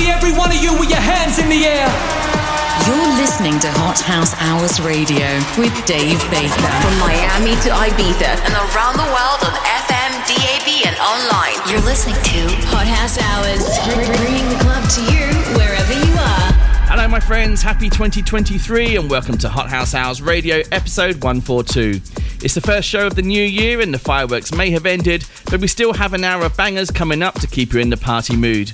see 0.00 0.08
every 0.08 0.32
one 0.32 0.50
of 0.50 0.56
you 0.62 0.72
with 0.78 0.88
your 0.88 1.00
hands 1.00 1.38
in 1.38 1.48
the 1.48 1.66
air. 1.66 1.88
You're 2.88 3.12
listening 3.20 3.58
to 3.60 3.70
Hot 3.84 4.00
House 4.00 4.32
Hours 4.40 4.80
Radio 4.80 5.28
with 5.60 5.74
Dave 5.84 6.20
Baker. 6.32 6.72
From 6.80 6.96
Miami 7.04 7.52
to 7.68 7.68
Ibiza 7.68 8.32
and 8.48 8.54
around 8.72 8.96
the 8.96 9.08
world 9.12 9.40
on 9.44 9.52
FM, 9.84 10.12
DAB, 10.24 10.68
and 10.88 10.96
online. 11.04 11.58
You're 11.68 11.84
listening 11.84 12.16
to 12.16 12.40
Hot 12.72 12.88
House 12.88 13.20
Hours, 13.20 13.62
bringing 14.16 14.48
the 14.48 14.58
club 14.64 14.84
to 14.96 15.02
you 15.12 15.26
wherever 15.60 15.92
you 15.92 16.12
are. 16.16 16.48
Hello, 16.88 17.06
my 17.06 17.20
friends. 17.20 17.60
Happy 17.60 17.90
2023 17.90 18.96
and 18.96 19.10
welcome 19.10 19.36
to 19.38 19.48
Hot 19.50 19.68
House 19.68 19.94
Hours 19.94 20.22
Radio 20.22 20.62
episode 20.72 21.22
142. 21.22 22.00
It's 22.42 22.54
the 22.54 22.62
first 22.62 22.88
show 22.88 23.06
of 23.06 23.16
the 23.16 23.22
new 23.22 23.42
year 23.42 23.82
and 23.82 23.92
the 23.92 23.98
fireworks 23.98 24.54
may 24.54 24.70
have 24.70 24.86
ended, 24.86 25.26
but 25.50 25.60
we 25.60 25.66
still 25.66 25.92
have 25.92 26.14
an 26.14 26.24
hour 26.24 26.46
of 26.46 26.56
bangers 26.56 26.90
coming 26.90 27.22
up 27.22 27.34
to 27.40 27.46
keep 27.46 27.74
you 27.74 27.80
in 27.80 27.90
the 27.90 27.98
party 27.98 28.34
mood. 28.34 28.72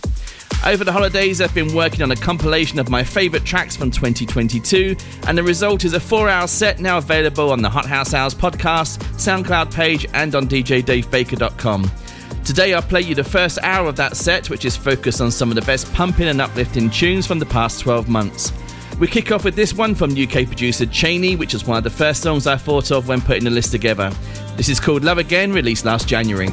Over 0.66 0.82
the 0.82 0.90
holidays, 0.90 1.40
I've 1.40 1.54
been 1.54 1.72
working 1.72 2.02
on 2.02 2.10
a 2.10 2.16
compilation 2.16 2.80
of 2.80 2.90
my 2.90 3.04
favourite 3.04 3.46
tracks 3.46 3.76
from 3.76 3.92
2022, 3.92 4.96
and 5.28 5.38
the 5.38 5.42
result 5.44 5.84
is 5.84 5.92
a 5.92 6.00
four 6.00 6.28
hour 6.28 6.48
set 6.48 6.80
now 6.80 6.98
available 6.98 7.52
on 7.52 7.62
the 7.62 7.70
Hot 7.70 7.86
House 7.86 8.12
Hours 8.12 8.34
podcast, 8.34 8.98
SoundCloud 9.14 9.72
page, 9.72 10.06
and 10.12 10.34
on 10.34 10.48
DJDaveBaker.com. 10.48 11.88
Today, 12.44 12.74
I'll 12.74 12.82
play 12.82 13.02
you 13.02 13.14
the 13.14 13.22
first 13.22 13.60
hour 13.62 13.88
of 13.88 13.94
that 13.94 14.16
set, 14.16 14.50
which 14.50 14.64
is 14.64 14.76
focused 14.76 15.20
on 15.20 15.30
some 15.30 15.50
of 15.50 15.54
the 15.54 15.62
best 15.62 15.92
pumping 15.94 16.26
and 16.26 16.40
uplifting 16.40 16.90
tunes 16.90 17.28
from 17.28 17.38
the 17.38 17.46
past 17.46 17.78
12 17.82 18.08
months. 18.08 18.52
We 18.98 19.06
kick 19.06 19.30
off 19.30 19.44
with 19.44 19.54
this 19.54 19.72
one 19.72 19.94
from 19.94 20.20
UK 20.20 20.48
producer 20.48 20.86
Cheney, 20.86 21.36
which 21.36 21.54
is 21.54 21.64
one 21.64 21.78
of 21.78 21.84
the 21.84 21.90
first 21.90 22.22
songs 22.22 22.48
I 22.48 22.56
thought 22.56 22.90
of 22.90 23.06
when 23.06 23.20
putting 23.20 23.44
the 23.44 23.50
list 23.50 23.70
together. 23.70 24.10
This 24.56 24.68
is 24.68 24.80
called 24.80 25.04
Love 25.04 25.18
Again, 25.18 25.52
released 25.52 25.84
last 25.84 26.08
January. 26.08 26.48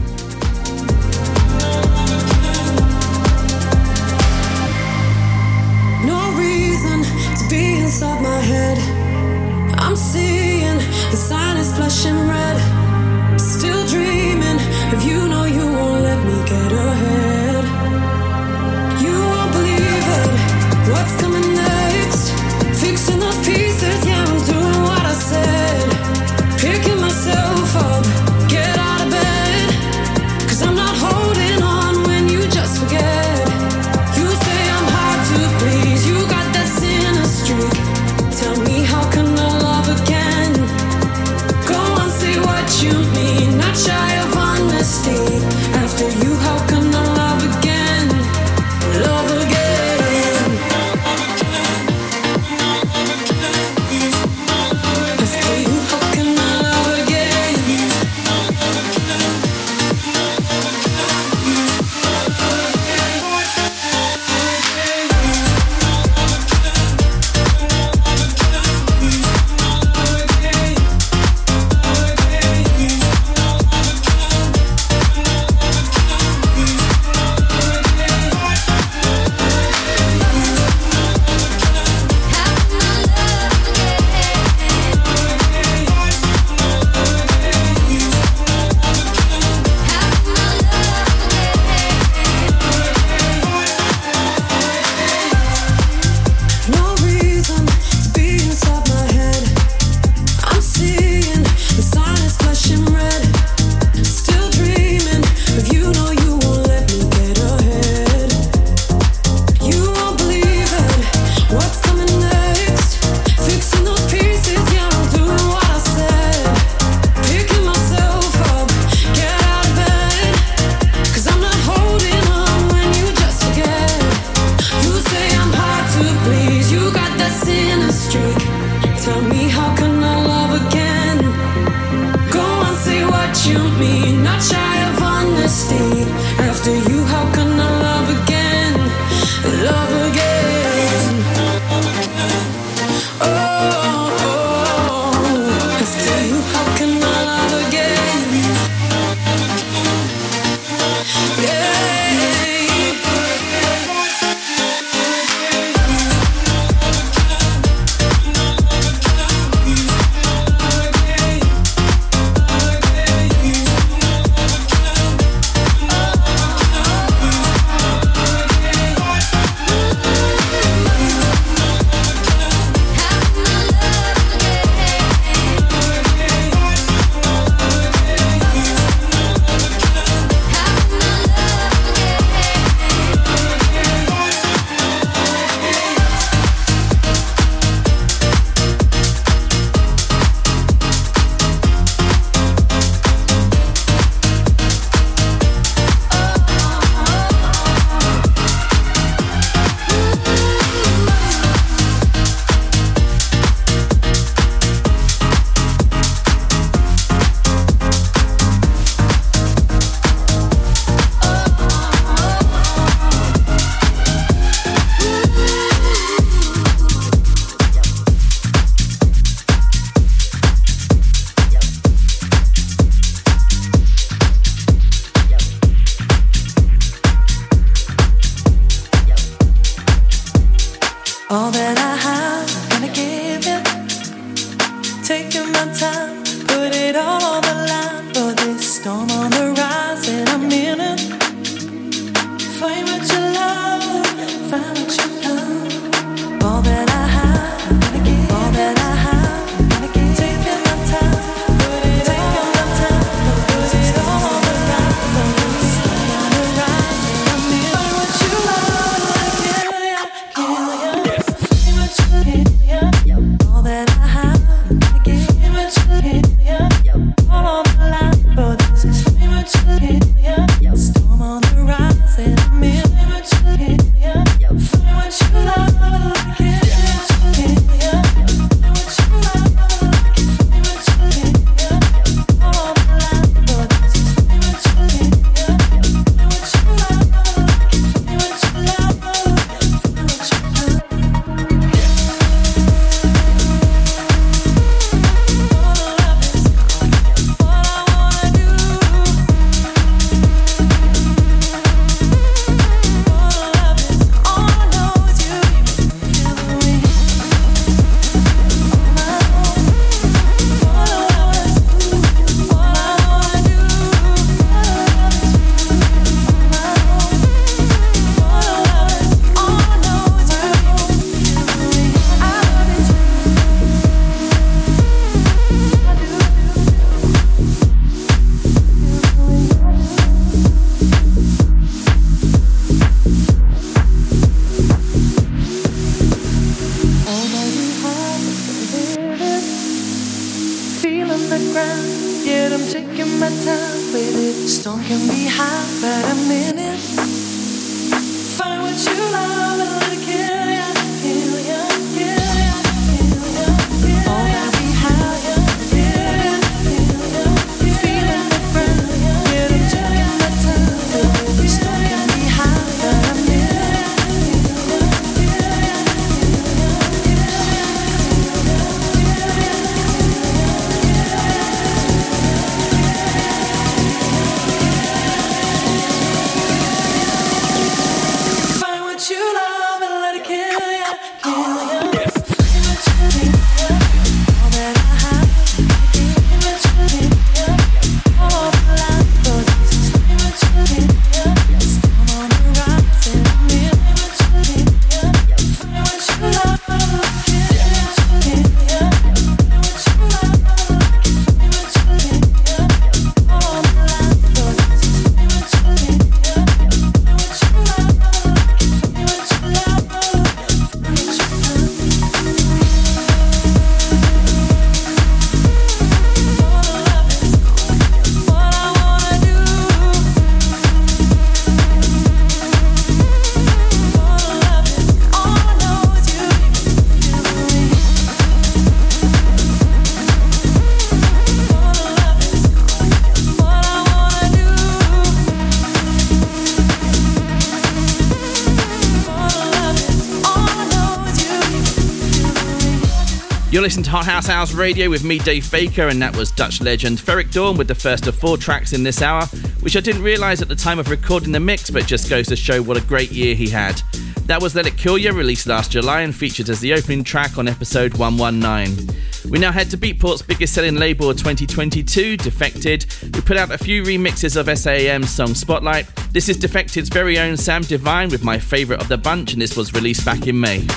You're 443.63 443.69
listening 443.69 443.85
to 443.85 443.91
Hot 443.91 444.05
House 444.05 444.27
House 444.27 444.53
Radio 444.53 444.89
with 444.89 445.05
me, 445.05 445.19
Dave 445.19 445.49
Baker, 445.49 445.87
and 445.87 446.01
that 446.01 446.13
was 446.17 446.31
Dutch 446.31 446.59
legend 446.59 446.97
Ferreck 446.97 447.31
Dawn 447.31 447.55
with 447.55 447.69
the 447.69 447.75
first 447.75 448.07
of 448.07 448.15
four 448.15 448.35
tracks 448.35 448.73
in 448.73 448.83
this 448.83 449.01
hour, 449.01 449.25
which 449.61 449.77
I 449.77 449.79
didn't 449.79 450.03
realise 450.03 450.41
at 450.41 450.49
the 450.49 450.55
time 450.55 450.79
of 450.79 450.89
recording 450.89 451.31
the 451.31 451.39
mix, 451.39 451.69
but 451.69 451.87
just 451.87 452.09
goes 452.09 452.27
to 452.27 452.35
show 452.35 452.61
what 452.61 452.75
a 452.75 452.81
great 452.81 453.09
year 453.13 453.35
he 453.35 453.47
had. 453.47 453.81
That 454.25 454.41
was 454.41 454.53
Let 454.53 454.67
It 454.67 454.75
Kill 454.75 454.97
You, 454.97 455.13
released 455.13 455.47
last 455.47 455.71
July 455.71 456.01
and 456.01 456.13
featured 456.13 456.49
as 456.49 456.59
the 456.59 456.73
opening 456.73 457.05
track 457.05 457.37
on 457.37 457.47
episode 457.47 457.93
119. 457.97 458.93
We 459.31 459.39
now 459.39 459.53
head 459.53 459.69
to 459.69 459.77
Beatport's 459.77 460.21
biggest 460.23 460.53
selling 460.53 460.75
label 460.75 461.09
of 461.09 461.15
2022, 461.15 462.17
Defected, 462.17 462.83
who 462.83 463.21
put 463.21 463.37
out 463.37 463.49
a 463.49 463.57
few 463.57 463.83
remixes 463.83 464.35
of 464.35 464.57
SAM's 464.59 465.09
song 465.09 465.33
Spotlight. 465.33 465.85
This 466.11 466.27
is 466.27 466.35
Defected's 466.35 466.89
very 466.89 467.17
own 467.17 467.37
Sam 467.37 467.61
Divine 467.61 468.09
with 468.09 468.25
my 468.25 468.37
favourite 468.39 468.81
of 468.81 468.89
the 468.89 468.97
bunch, 468.97 469.31
and 469.31 469.41
this 469.41 469.55
was 469.55 469.73
released 469.73 470.03
back 470.03 470.27
in 470.27 470.37
May. 470.37 470.67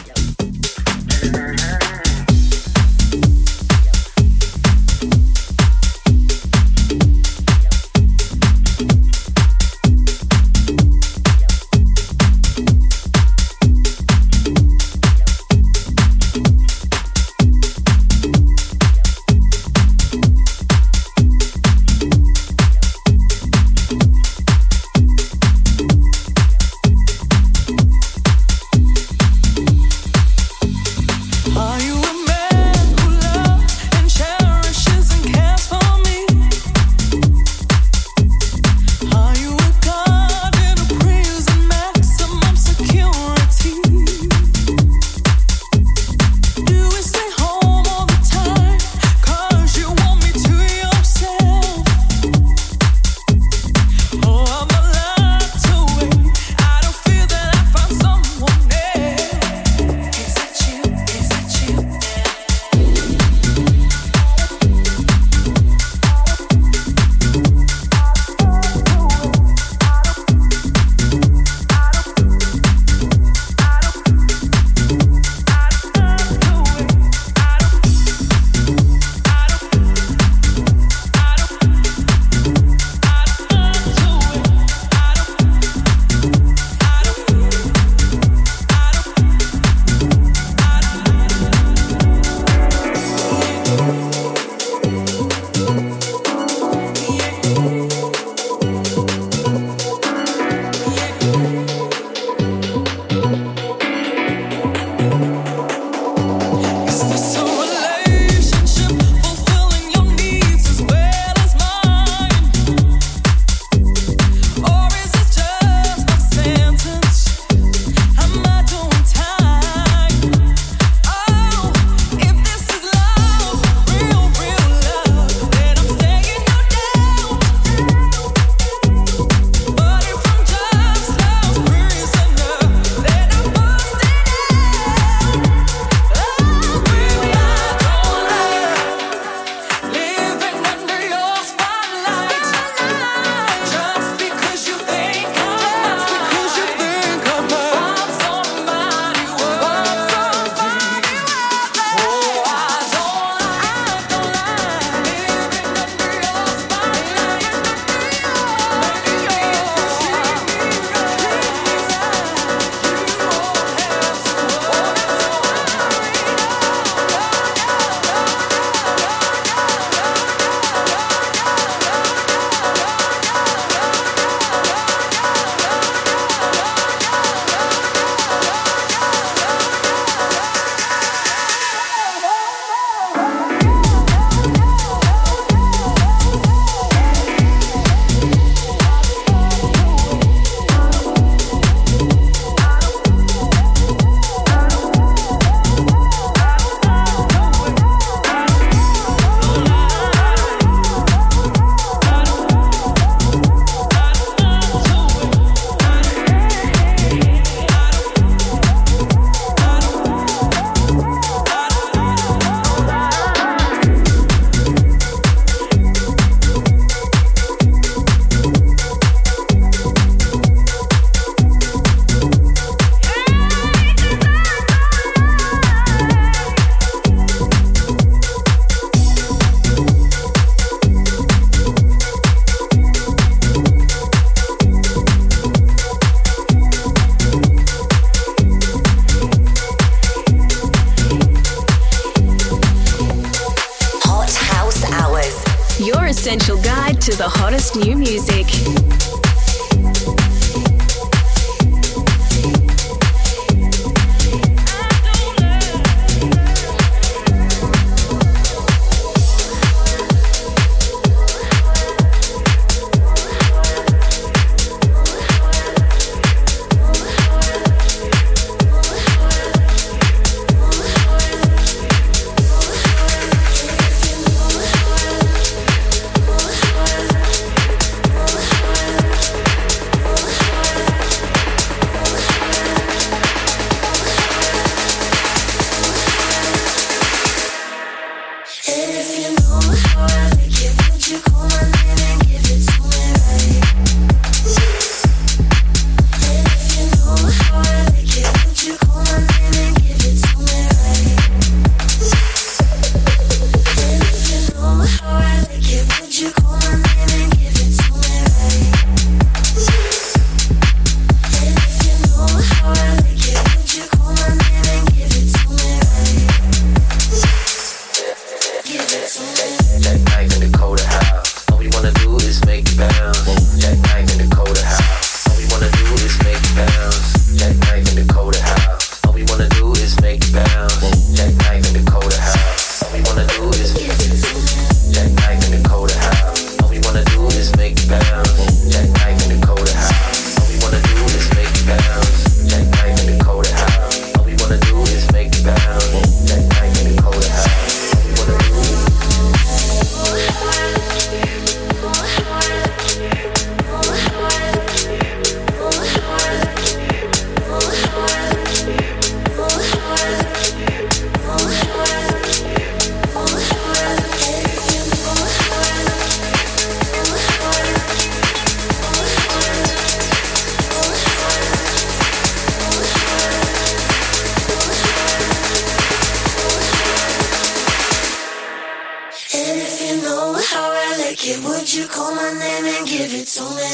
Like 381.25 381.45
would 381.45 381.73
you 381.73 381.87
call 381.87 382.15
my 382.15 382.33
name 382.33 382.65
and 382.67 382.87
give 382.87 383.15
it 383.15 383.27
to 383.27 383.43
me? 383.43 383.71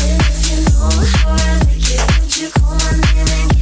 And 0.00 0.20
if 0.20 0.50
you 0.50 0.64
know 0.64 0.88
how 1.12 1.32
I 1.32 1.58
like 1.64 1.90
it, 1.90 2.20
would 2.20 2.36
you 2.36 2.48
call 2.50 2.74
my 2.74 2.92
name 2.92 3.28
and 3.28 3.53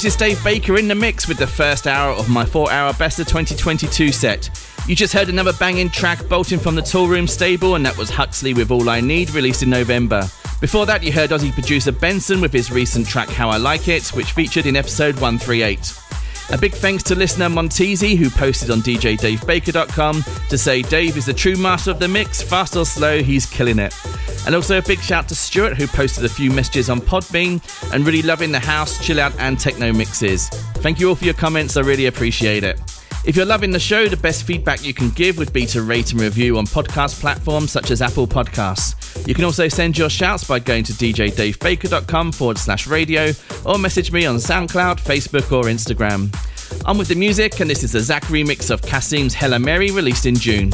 This 0.00 0.14
is 0.14 0.18
Dave 0.18 0.42
Baker 0.42 0.78
in 0.78 0.88
the 0.88 0.94
mix 0.94 1.28
with 1.28 1.36
the 1.36 1.46
first 1.46 1.86
hour 1.86 2.12
of 2.14 2.26
my 2.26 2.46
four 2.46 2.72
hour 2.72 2.94
Best 2.94 3.18
of 3.18 3.26
2022 3.26 4.12
set. 4.12 4.48
You 4.88 4.96
just 4.96 5.12
heard 5.12 5.28
another 5.28 5.52
banging 5.52 5.90
track 5.90 6.26
bolting 6.26 6.58
from 6.58 6.74
the 6.74 6.80
Toolroom 6.80 7.28
stable, 7.28 7.74
and 7.74 7.84
that 7.84 7.98
was 7.98 8.08
Huxley 8.08 8.54
with 8.54 8.70
All 8.70 8.88
I 8.88 9.02
Need, 9.02 9.28
released 9.32 9.62
in 9.62 9.68
November. 9.68 10.22
Before 10.58 10.86
that, 10.86 11.02
you 11.02 11.12
heard 11.12 11.28
Aussie 11.28 11.52
producer 11.52 11.92
Benson 11.92 12.40
with 12.40 12.50
his 12.50 12.70
recent 12.70 13.08
track 13.08 13.28
How 13.28 13.50
I 13.50 13.58
Like 13.58 13.88
It, 13.88 14.08
which 14.14 14.32
featured 14.32 14.64
in 14.64 14.74
episode 14.74 15.16
138. 15.16 15.92
A 16.52 16.56
big 16.56 16.72
thanks 16.72 17.02
to 17.02 17.14
listener 17.14 17.50
Montezi, 17.50 18.16
who 18.16 18.30
posted 18.30 18.70
on 18.70 18.78
djdavebaker.com 18.78 20.24
to 20.48 20.56
say 20.56 20.80
Dave 20.80 21.18
is 21.18 21.26
the 21.26 21.34
true 21.34 21.56
master 21.56 21.90
of 21.90 21.98
the 21.98 22.08
mix, 22.08 22.40
fast 22.40 22.74
or 22.74 22.86
slow, 22.86 23.22
he's 23.22 23.44
killing 23.44 23.78
it. 23.78 23.94
And 24.46 24.54
also 24.54 24.78
a 24.78 24.82
big 24.82 25.00
shout 25.00 25.28
to 25.28 25.34
Stuart, 25.34 25.76
who 25.76 25.86
posted 25.86 26.24
a 26.24 26.28
few 26.28 26.50
messages 26.50 26.88
on 26.88 27.00
Podbean 27.00 27.60
and 27.92 28.06
really 28.06 28.22
loving 28.22 28.52
the 28.52 28.58
house, 28.58 29.04
chill 29.04 29.20
out, 29.20 29.32
and 29.38 29.58
techno 29.58 29.92
mixes. 29.92 30.48
Thank 30.78 30.98
you 30.98 31.08
all 31.10 31.14
for 31.14 31.24
your 31.24 31.34
comments, 31.34 31.76
I 31.76 31.82
really 31.82 32.06
appreciate 32.06 32.64
it. 32.64 32.80
If 33.26 33.36
you're 33.36 33.44
loving 33.44 33.70
the 33.70 33.78
show, 33.78 34.08
the 34.08 34.16
best 34.16 34.44
feedback 34.44 34.82
you 34.82 34.94
can 34.94 35.10
give 35.10 35.36
would 35.36 35.52
be 35.52 35.66
to 35.66 35.82
rate 35.82 36.12
and 36.12 36.20
review 36.22 36.56
on 36.56 36.64
podcast 36.64 37.20
platforms 37.20 37.70
such 37.70 37.90
as 37.90 38.00
Apple 38.00 38.26
Podcasts. 38.26 39.26
You 39.28 39.34
can 39.34 39.44
also 39.44 39.68
send 39.68 39.98
your 39.98 40.08
shouts 40.08 40.44
by 40.44 40.58
going 40.58 40.84
to 40.84 40.92
djdavebaker.com 40.94 42.32
forward 42.32 42.56
slash 42.56 42.86
radio 42.86 43.32
or 43.66 43.78
message 43.78 44.10
me 44.10 44.24
on 44.24 44.36
SoundCloud, 44.36 45.00
Facebook, 45.00 45.52
or 45.52 45.64
Instagram. 45.64 46.34
I'm 46.86 46.96
with 46.96 47.08
the 47.08 47.14
music, 47.14 47.60
and 47.60 47.68
this 47.68 47.82
is 47.82 47.92
the 47.92 48.00
Zach 48.00 48.24
remix 48.24 48.70
of 48.70 48.80
Kasim's 48.80 49.34
Hella 49.34 49.58
Mary 49.58 49.90
released 49.90 50.24
in 50.24 50.34
June. 50.34 50.70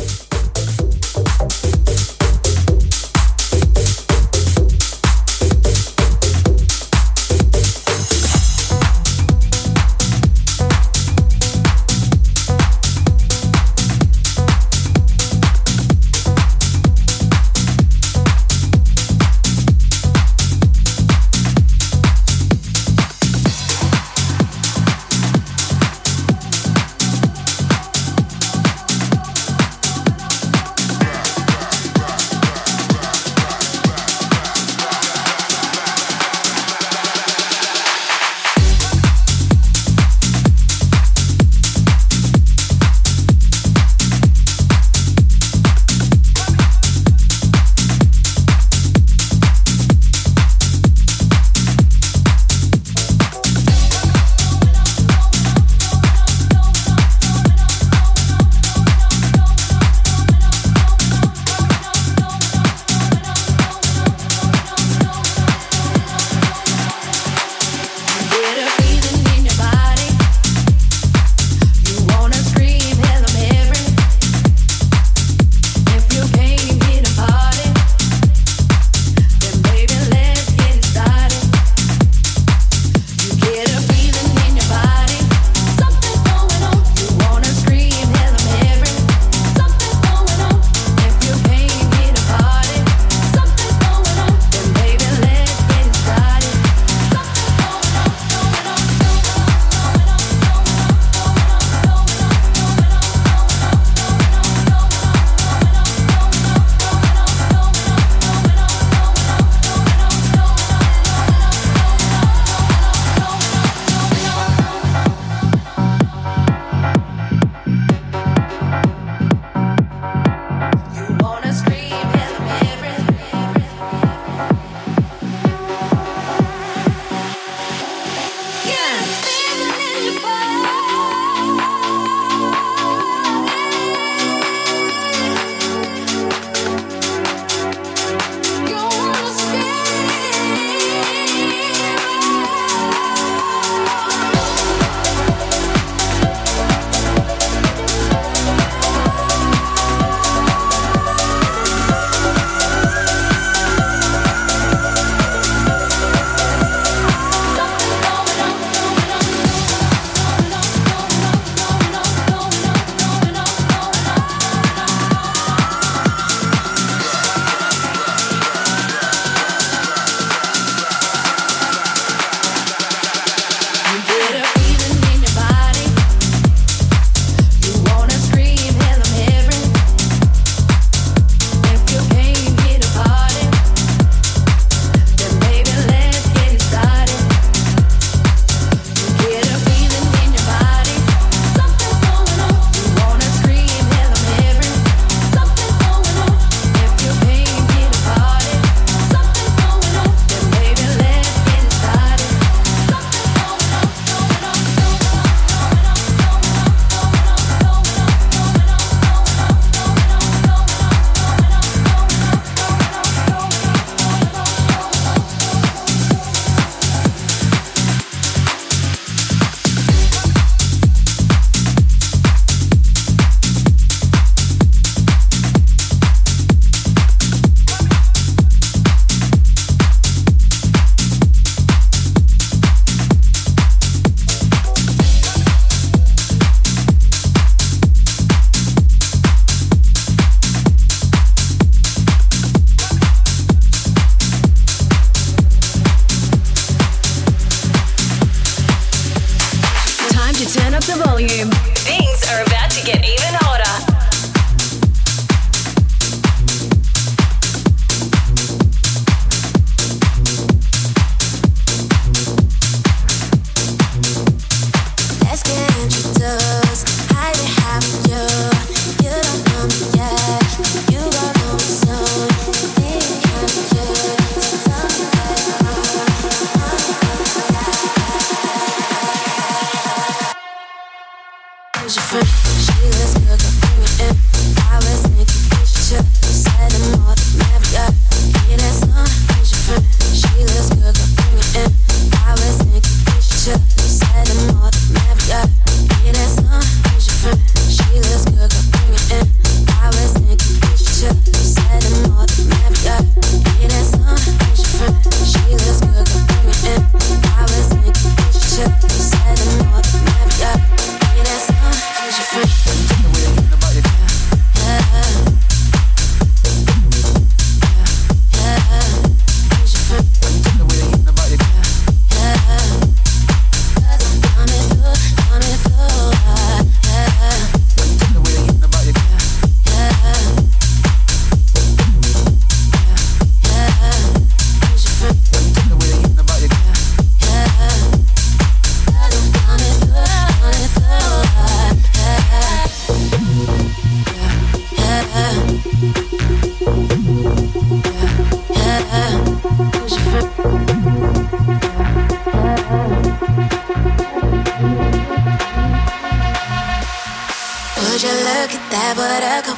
up 250.76 250.84
the 250.84 251.02
volume. 251.04 251.50
Things 251.88 252.22
are 252.30 252.42
about 252.42 252.70
to 252.70 252.84
get 252.84 252.98
even 252.98 253.32
hotter. 253.40 253.55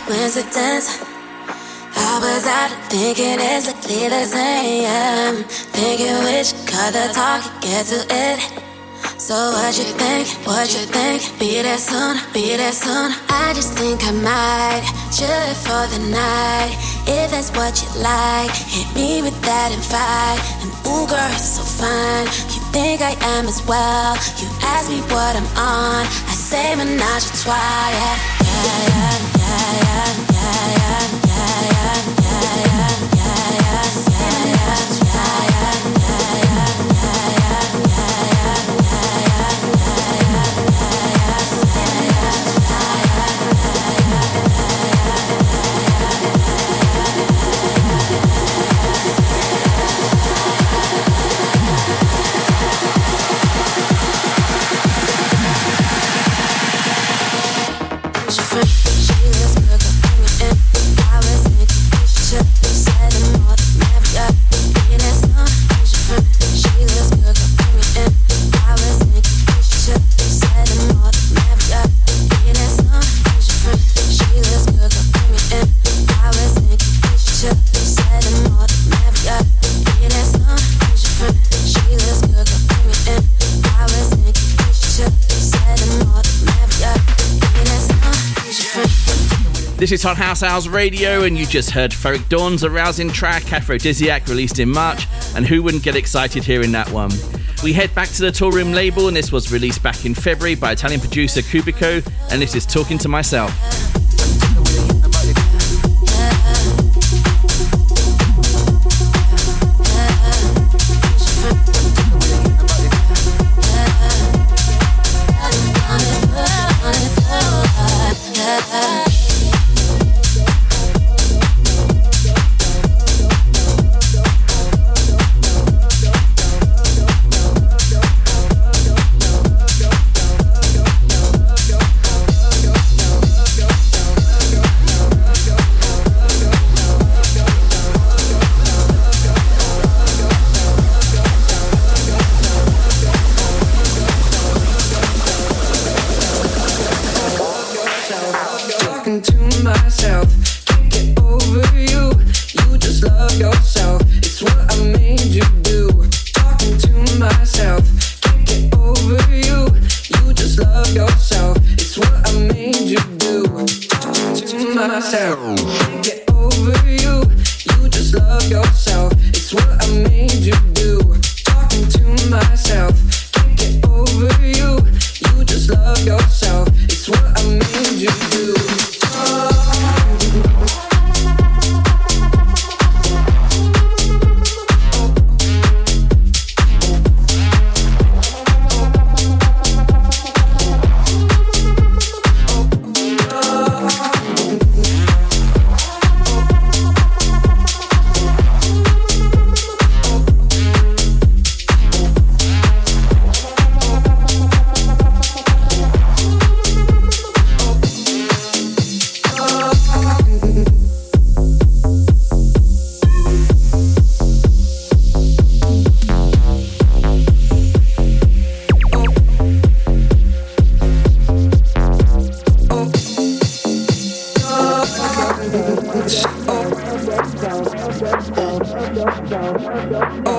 Coincidence. 0.08 1.04
I 1.94 2.16
was 2.24 2.46
out 2.48 2.72
thinking 2.88 3.40
exactly 3.40 4.08
the 4.08 4.24
same. 4.24 5.44
Thinking 5.76 6.16
which 6.24 6.56
color 6.64 7.12
talk 7.12 7.44
get 7.60 7.84
to 7.92 8.00
it. 8.08 8.40
So 9.20 9.34
what 9.52 9.76
you 9.76 9.84
think? 10.00 10.26
What 10.46 10.72
you 10.72 10.86
think? 10.88 11.20
Be 11.38 11.60
there 11.60 11.76
soon, 11.76 12.16
be 12.32 12.56
there 12.56 12.72
soon. 12.72 13.12
I 13.28 13.52
just 13.54 13.76
think 13.76 14.00
I 14.02 14.12
might 14.12 14.84
chill 15.12 15.28
it 15.28 15.58
for 15.60 15.84
the 15.92 16.00
night. 16.08 16.72
If 17.04 17.30
that's 17.32 17.50
what 17.52 17.76
you 17.76 18.00
like, 18.00 18.56
hit 18.56 18.88
me 18.96 19.20
with 19.20 19.38
that 19.42 19.70
and 19.76 19.84
fight. 19.84 20.40
And 20.64 20.72
ooh, 20.88 21.04
girl, 21.04 21.28
you're 21.28 21.52
so 21.52 21.62
fine. 21.62 22.24
You 22.48 22.60
think 22.72 23.02
I 23.02 23.12
am 23.36 23.44
as 23.44 23.60
well? 23.66 24.16
You 24.40 24.48
ask 24.62 24.88
me 24.88 25.00
what 25.12 25.36
I'm 25.36 25.48
on. 25.58 26.08
I 26.08 26.32
say 26.32 26.74
menage 26.76 27.28
a 27.28 27.44
yeah, 27.44 28.16
yeah, 28.40 28.88
yeah, 28.88 29.37
yeah, 29.72 30.26
yeah, 30.32 30.37
This 89.88 90.00
is 90.00 90.02
Hot 90.02 90.18
House 90.18 90.42
Hours 90.42 90.68
Radio, 90.68 91.22
and 91.22 91.34
you 91.34 91.46
just 91.46 91.70
heard 91.70 91.92
Ferreck 91.92 92.28
Dawn's 92.28 92.62
arousing 92.62 93.08
track, 93.08 93.54
Aphrodisiac, 93.54 94.28
released 94.28 94.58
in 94.58 94.68
March, 94.68 95.06
and 95.34 95.46
who 95.46 95.62
wouldn't 95.62 95.82
get 95.82 95.96
excited 95.96 96.44
hearing 96.44 96.72
that 96.72 96.90
one? 96.90 97.10
We 97.64 97.72
head 97.72 97.94
back 97.94 98.08
to 98.10 98.20
the 98.20 98.30
Toolroom 98.30 98.74
label, 98.74 99.08
and 99.08 99.16
this 99.16 99.32
was 99.32 99.50
released 99.50 99.82
back 99.82 100.04
in 100.04 100.14
February 100.14 100.56
by 100.56 100.72
Italian 100.72 101.00
producer 101.00 101.40
Cubico, 101.40 102.06
and 102.30 102.42
this 102.42 102.54
is 102.54 102.66
Talking 102.66 102.98
to 102.98 103.08
Myself. 103.08 103.77
Oh. 230.26 230.37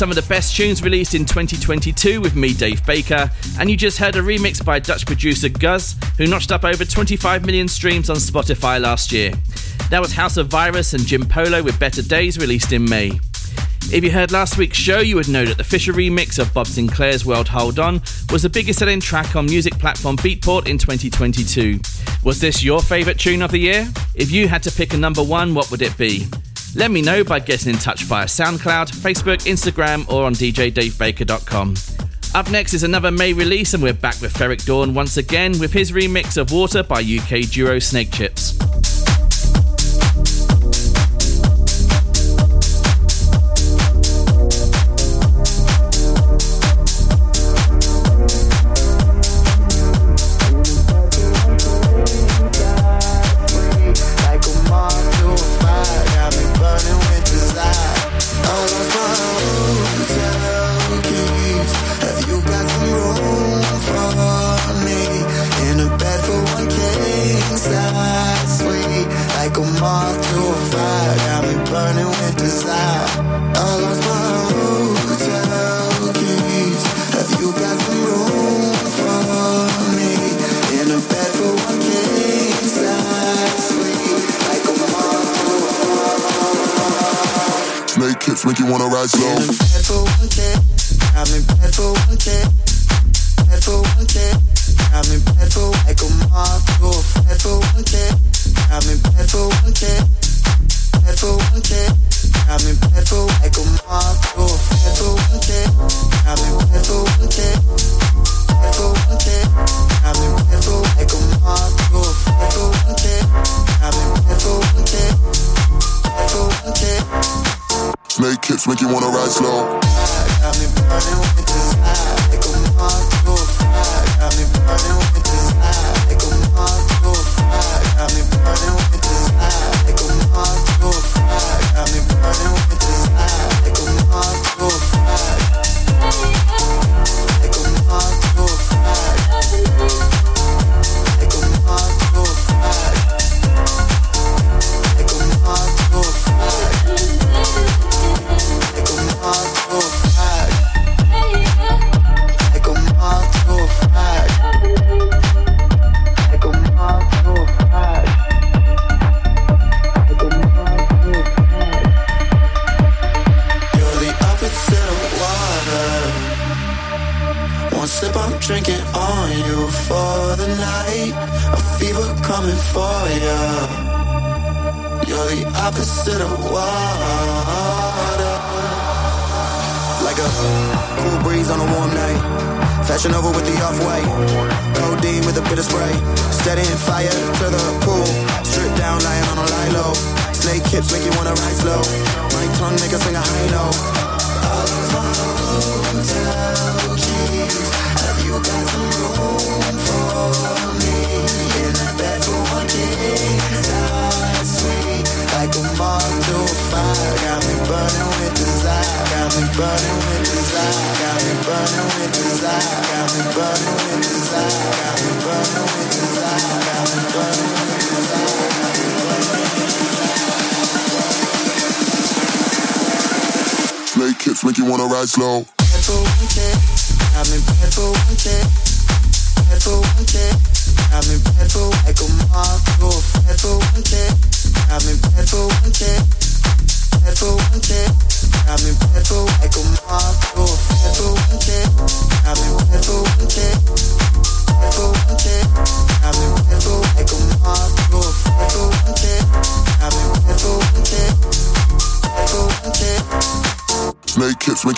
Some 0.00 0.08
of 0.08 0.16
the 0.16 0.22
best 0.22 0.56
tunes 0.56 0.82
released 0.82 1.14
in 1.14 1.26
2022 1.26 2.22
with 2.22 2.34
me, 2.34 2.54
Dave 2.54 2.86
Baker, 2.86 3.30
and 3.58 3.70
you 3.70 3.76
just 3.76 3.98
heard 3.98 4.16
a 4.16 4.22
remix 4.22 4.64
by 4.64 4.78
Dutch 4.78 5.04
producer 5.04 5.50
Guz, 5.50 5.94
who 6.16 6.26
notched 6.26 6.52
up 6.52 6.64
over 6.64 6.86
25 6.86 7.44
million 7.44 7.68
streams 7.68 8.08
on 8.08 8.16
Spotify 8.16 8.80
last 8.80 9.12
year. 9.12 9.34
That 9.90 10.00
was 10.00 10.10
House 10.10 10.38
of 10.38 10.46
Virus 10.46 10.94
and 10.94 11.04
Jim 11.04 11.26
Polo 11.26 11.62
with 11.62 11.78
Better 11.78 12.00
Days 12.00 12.38
released 12.38 12.72
in 12.72 12.86
May. 12.88 13.20
If 13.92 14.02
you 14.02 14.10
heard 14.10 14.32
last 14.32 14.56
week's 14.56 14.78
show, 14.78 15.00
you 15.00 15.16
would 15.16 15.28
know 15.28 15.44
that 15.44 15.58
the 15.58 15.64
Fisher 15.64 15.92
remix 15.92 16.38
of 16.38 16.54
Bob 16.54 16.66
Sinclar's 16.66 17.26
World 17.26 17.48
Hold 17.48 17.78
On 17.78 18.00
was 18.32 18.40
the 18.40 18.48
biggest 18.48 18.78
selling 18.78 19.00
track 19.00 19.36
on 19.36 19.44
music 19.44 19.74
platform 19.74 20.16
Beatport 20.16 20.66
in 20.66 20.78
2022. 20.78 21.78
Was 22.24 22.40
this 22.40 22.62
your 22.62 22.80
favourite 22.80 23.18
tune 23.18 23.42
of 23.42 23.50
the 23.50 23.58
year? 23.58 23.86
If 24.14 24.32
you 24.32 24.48
had 24.48 24.62
to 24.62 24.72
pick 24.72 24.94
a 24.94 24.96
number 24.96 25.22
one, 25.22 25.52
what 25.52 25.70
would 25.70 25.82
it 25.82 25.98
be? 25.98 26.26
Let 26.74 26.90
me 26.90 27.02
know 27.02 27.24
by 27.24 27.40
getting 27.40 27.72
in 27.72 27.78
touch 27.78 28.04
via 28.04 28.26
SoundCloud, 28.26 28.92
Facebook, 28.92 29.38
Instagram, 29.46 30.08
or 30.08 30.24
on 30.24 30.34
djdavebaker.com. 30.34 31.74
Up 32.32 32.50
next 32.50 32.74
is 32.74 32.84
another 32.84 33.10
May 33.10 33.32
release, 33.32 33.74
and 33.74 33.82
we're 33.82 33.92
back 33.92 34.20
with 34.20 34.32
Ferreck 34.32 34.64
Dawn 34.64 34.94
once 34.94 35.16
again 35.16 35.58
with 35.58 35.72
his 35.72 35.90
remix 35.90 36.36
of 36.36 36.52
Water 36.52 36.84
by 36.84 37.00
UK 37.00 37.50
duo 37.50 37.76
Snakehips. 37.78 38.59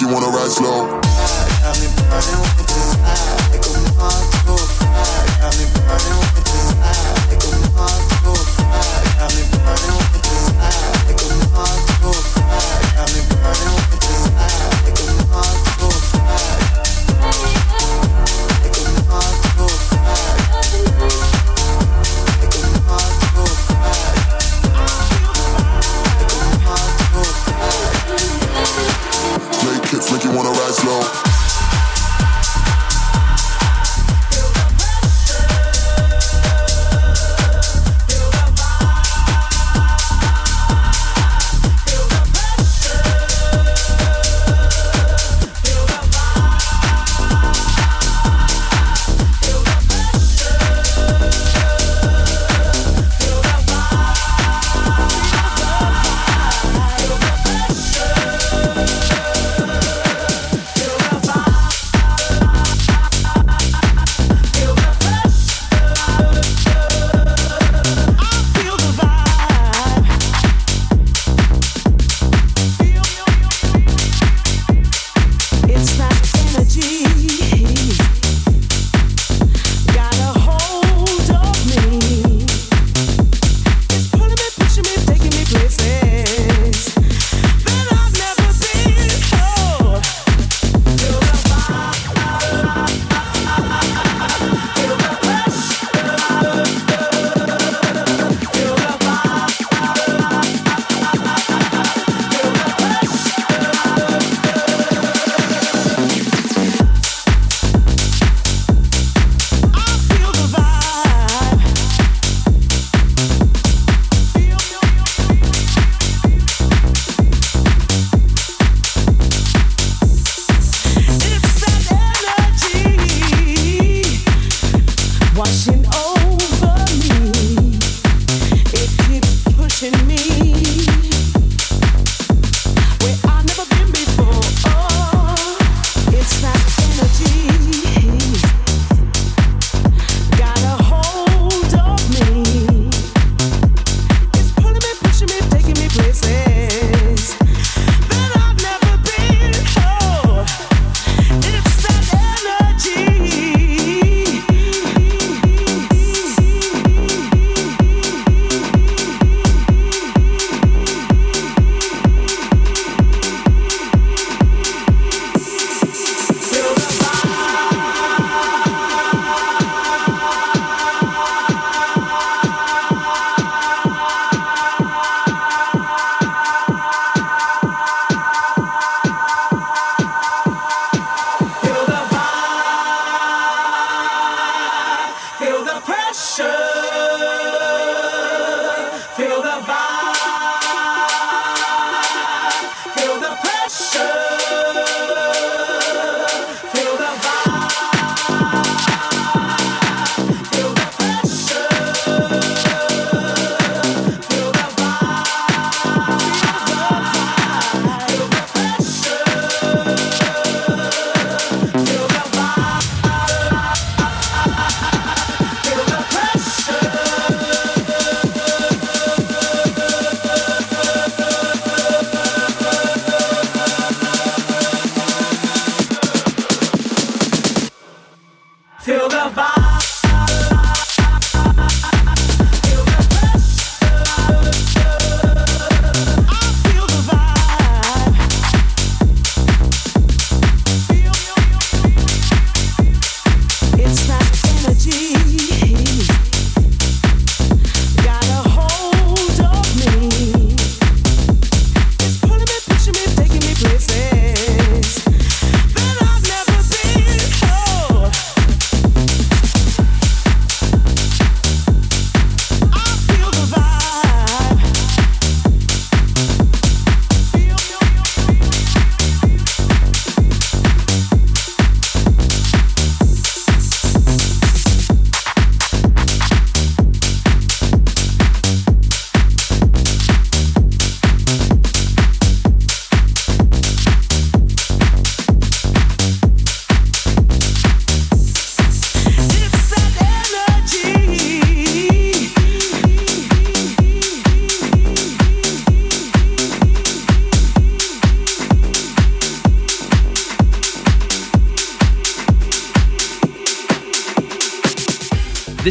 You 0.01 0.09
wanna 0.09 0.29
ride 0.29 0.51
slow. 0.51 2.62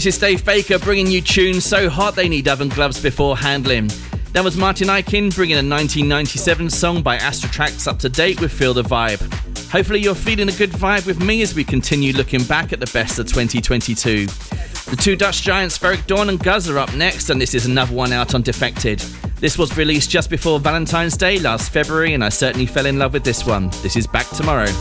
This 0.02 0.16
is 0.16 0.20
Dave 0.20 0.44
Baker 0.44 0.80
bringing 0.80 1.06
you 1.06 1.22
tunes 1.22 1.64
so 1.64 1.88
hot 1.88 2.16
they 2.16 2.28
need 2.28 2.48
oven 2.48 2.70
gloves 2.70 3.00
before 3.00 3.38
handling. 3.38 3.92
That 4.34 4.44
was 4.44 4.58
Martin 4.58 4.88
Ikin 4.88 5.36
bringing 5.36 5.58
a 5.58 5.58
1997 5.58 6.72
song 6.72 7.04
by 7.04 7.20
Astrotrax 7.20 7.86
up 7.86 8.00
to 8.00 8.10
date 8.10 8.42
with 8.42 8.52
Feel 8.52 8.74
the 8.74 8.82
Vibe. 8.82 9.22
Hopefully, 9.70 10.00
you're 10.00 10.16
feeling 10.16 10.50
a 10.50 10.54
good 10.54 10.72
vibe 10.72 11.06
with 11.06 11.24
me 11.24 11.44
as 11.44 11.54
we 11.54 11.64
continue 11.64 12.14
looking 12.14 12.44
back 12.46 12.74
at 12.74 12.80
the 12.80 12.90
best 12.92 13.20
of 13.20 13.28
2022. 13.28 14.26
The 14.26 14.98
two 15.00 15.16
Dutch 15.16 15.44
giants, 15.44 15.78
Ferreck 15.78 16.08
Dawn 16.08 16.30
and 16.30 16.40
Guz, 16.40 16.68
are 16.68 16.80
up 16.80 16.92
next, 16.96 17.30
and 17.30 17.40
this 17.40 17.54
is 17.54 17.68
another 17.68 17.94
one 17.94 18.12
out 18.12 18.34
on 18.34 18.42
Defected. 18.42 19.02
This 19.40 19.60
was 19.60 19.78
released 19.78 20.10
just 20.10 20.32
before 20.32 20.60
Valentine's 20.60 21.16
Day 21.16 21.38
last 21.38 21.72
February, 21.72 22.16
and 22.16 22.24
I 22.24 22.30
certainly 22.30 22.66
fell 22.66 22.88
in 22.88 22.98
love 22.98 23.14
with 23.14 23.24
this 23.24 23.46
one. 23.46 23.70
This 23.84 23.96
is 23.96 24.08
Back 24.08 24.28
Tomorrow. 24.30 24.72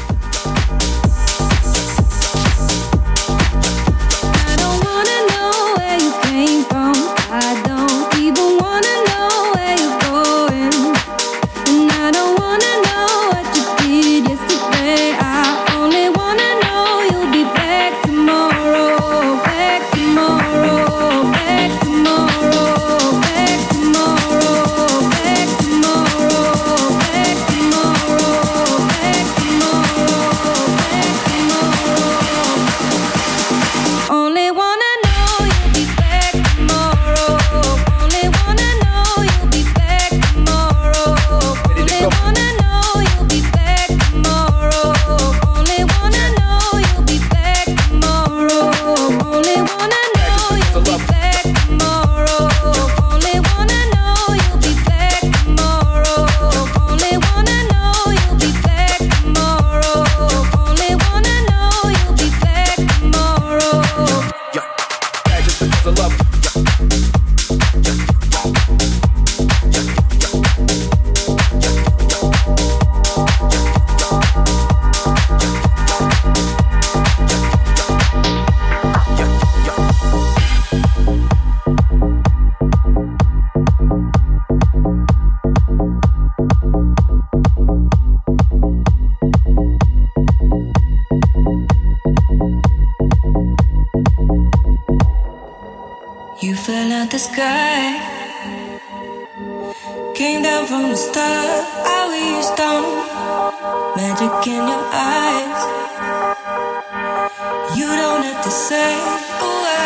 Say 109.20 109.79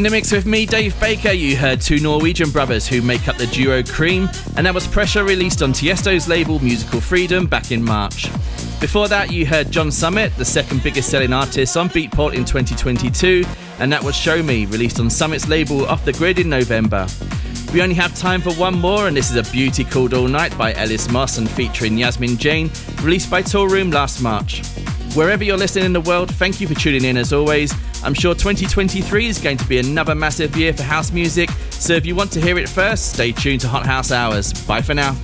In 0.00 0.04
the 0.04 0.08
mix 0.08 0.32
with 0.32 0.46
me, 0.46 0.64
Dave 0.64 0.98
Baker, 0.98 1.30
you 1.30 1.58
heard 1.58 1.78
two 1.78 2.00
Norwegian 2.00 2.48
brothers 2.50 2.88
who 2.88 3.02
make 3.02 3.28
up 3.28 3.36
the 3.36 3.46
duo 3.48 3.82
Kream, 3.82 4.30
and 4.56 4.64
that 4.64 4.72
was 4.72 4.86
Pressure 4.86 5.24
released 5.24 5.60
on 5.60 5.74
Tiesto's 5.74 6.26
label 6.26 6.58
Musical 6.60 7.02
Freedom 7.02 7.46
back 7.46 7.70
in 7.70 7.84
March. 7.84 8.32
Before 8.80 9.08
that, 9.08 9.30
you 9.30 9.44
heard 9.44 9.70
John 9.70 9.90
Summit, 9.90 10.34
the 10.38 10.44
second 10.46 10.82
biggest 10.82 11.10
selling 11.10 11.34
artist 11.34 11.76
on 11.76 11.90
Beatport 11.90 12.32
in 12.32 12.46
2022, 12.46 13.44
and 13.78 13.92
that 13.92 14.02
was 14.02 14.16
Show 14.16 14.42
Me, 14.42 14.64
released 14.64 15.00
on 15.00 15.10
Summit's 15.10 15.48
label 15.48 15.84
Off 15.84 16.02
the 16.06 16.14
Grid 16.14 16.38
in 16.38 16.48
November. 16.48 17.06
We 17.74 17.82
only 17.82 17.94
have 17.96 18.16
time 18.16 18.40
for 18.40 18.54
one 18.54 18.80
more, 18.80 19.06
and 19.06 19.14
this 19.14 19.30
is 19.30 19.36
A 19.36 19.52
Beauty 19.52 19.84
Called 19.84 20.14
All 20.14 20.28
Night 20.28 20.56
by 20.56 20.72
Ellis 20.76 21.10
Moss 21.10 21.36
and 21.36 21.50
featuring 21.50 21.98
Yasmin 21.98 22.38
Jane, 22.38 22.70
released 23.02 23.30
by 23.30 23.42
Toolroom 23.42 23.92
last 23.92 24.22
March. 24.22 24.64
Wherever 25.14 25.44
you're 25.44 25.58
listening 25.58 25.84
in 25.84 25.92
the 25.92 26.00
world, 26.00 26.34
thank 26.36 26.58
you 26.58 26.66
for 26.66 26.74
tuning 26.74 27.04
in 27.04 27.18
as 27.18 27.34
always. 27.34 27.74
I'm 28.02 28.14
sure 28.14 28.34
2023 28.34 29.26
is 29.26 29.38
going 29.38 29.56
to 29.58 29.66
be 29.66 29.78
another 29.78 30.14
massive 30.14 30.56
year 30.56 30.72
for 30.72 30.82
house 30.82 31.12
music, 31.12 31.50
so 31.70 31.92
if 31.92 32.06
you 32.06 32.14
want 32.14 32.32
to 32.32 32.40
hear 32.40 32.58
it 32.58 32.68
first, 32.68 33.12
stay 33.14 33.32
tuned 33.32 33.60
to 33.60 33.68
Hot 33.68 33.84
House 33.86 34.10
Hours. 34.10 34.52
Bye 34.66 34.82
for 34.82 34.94
now. 34.94 35.16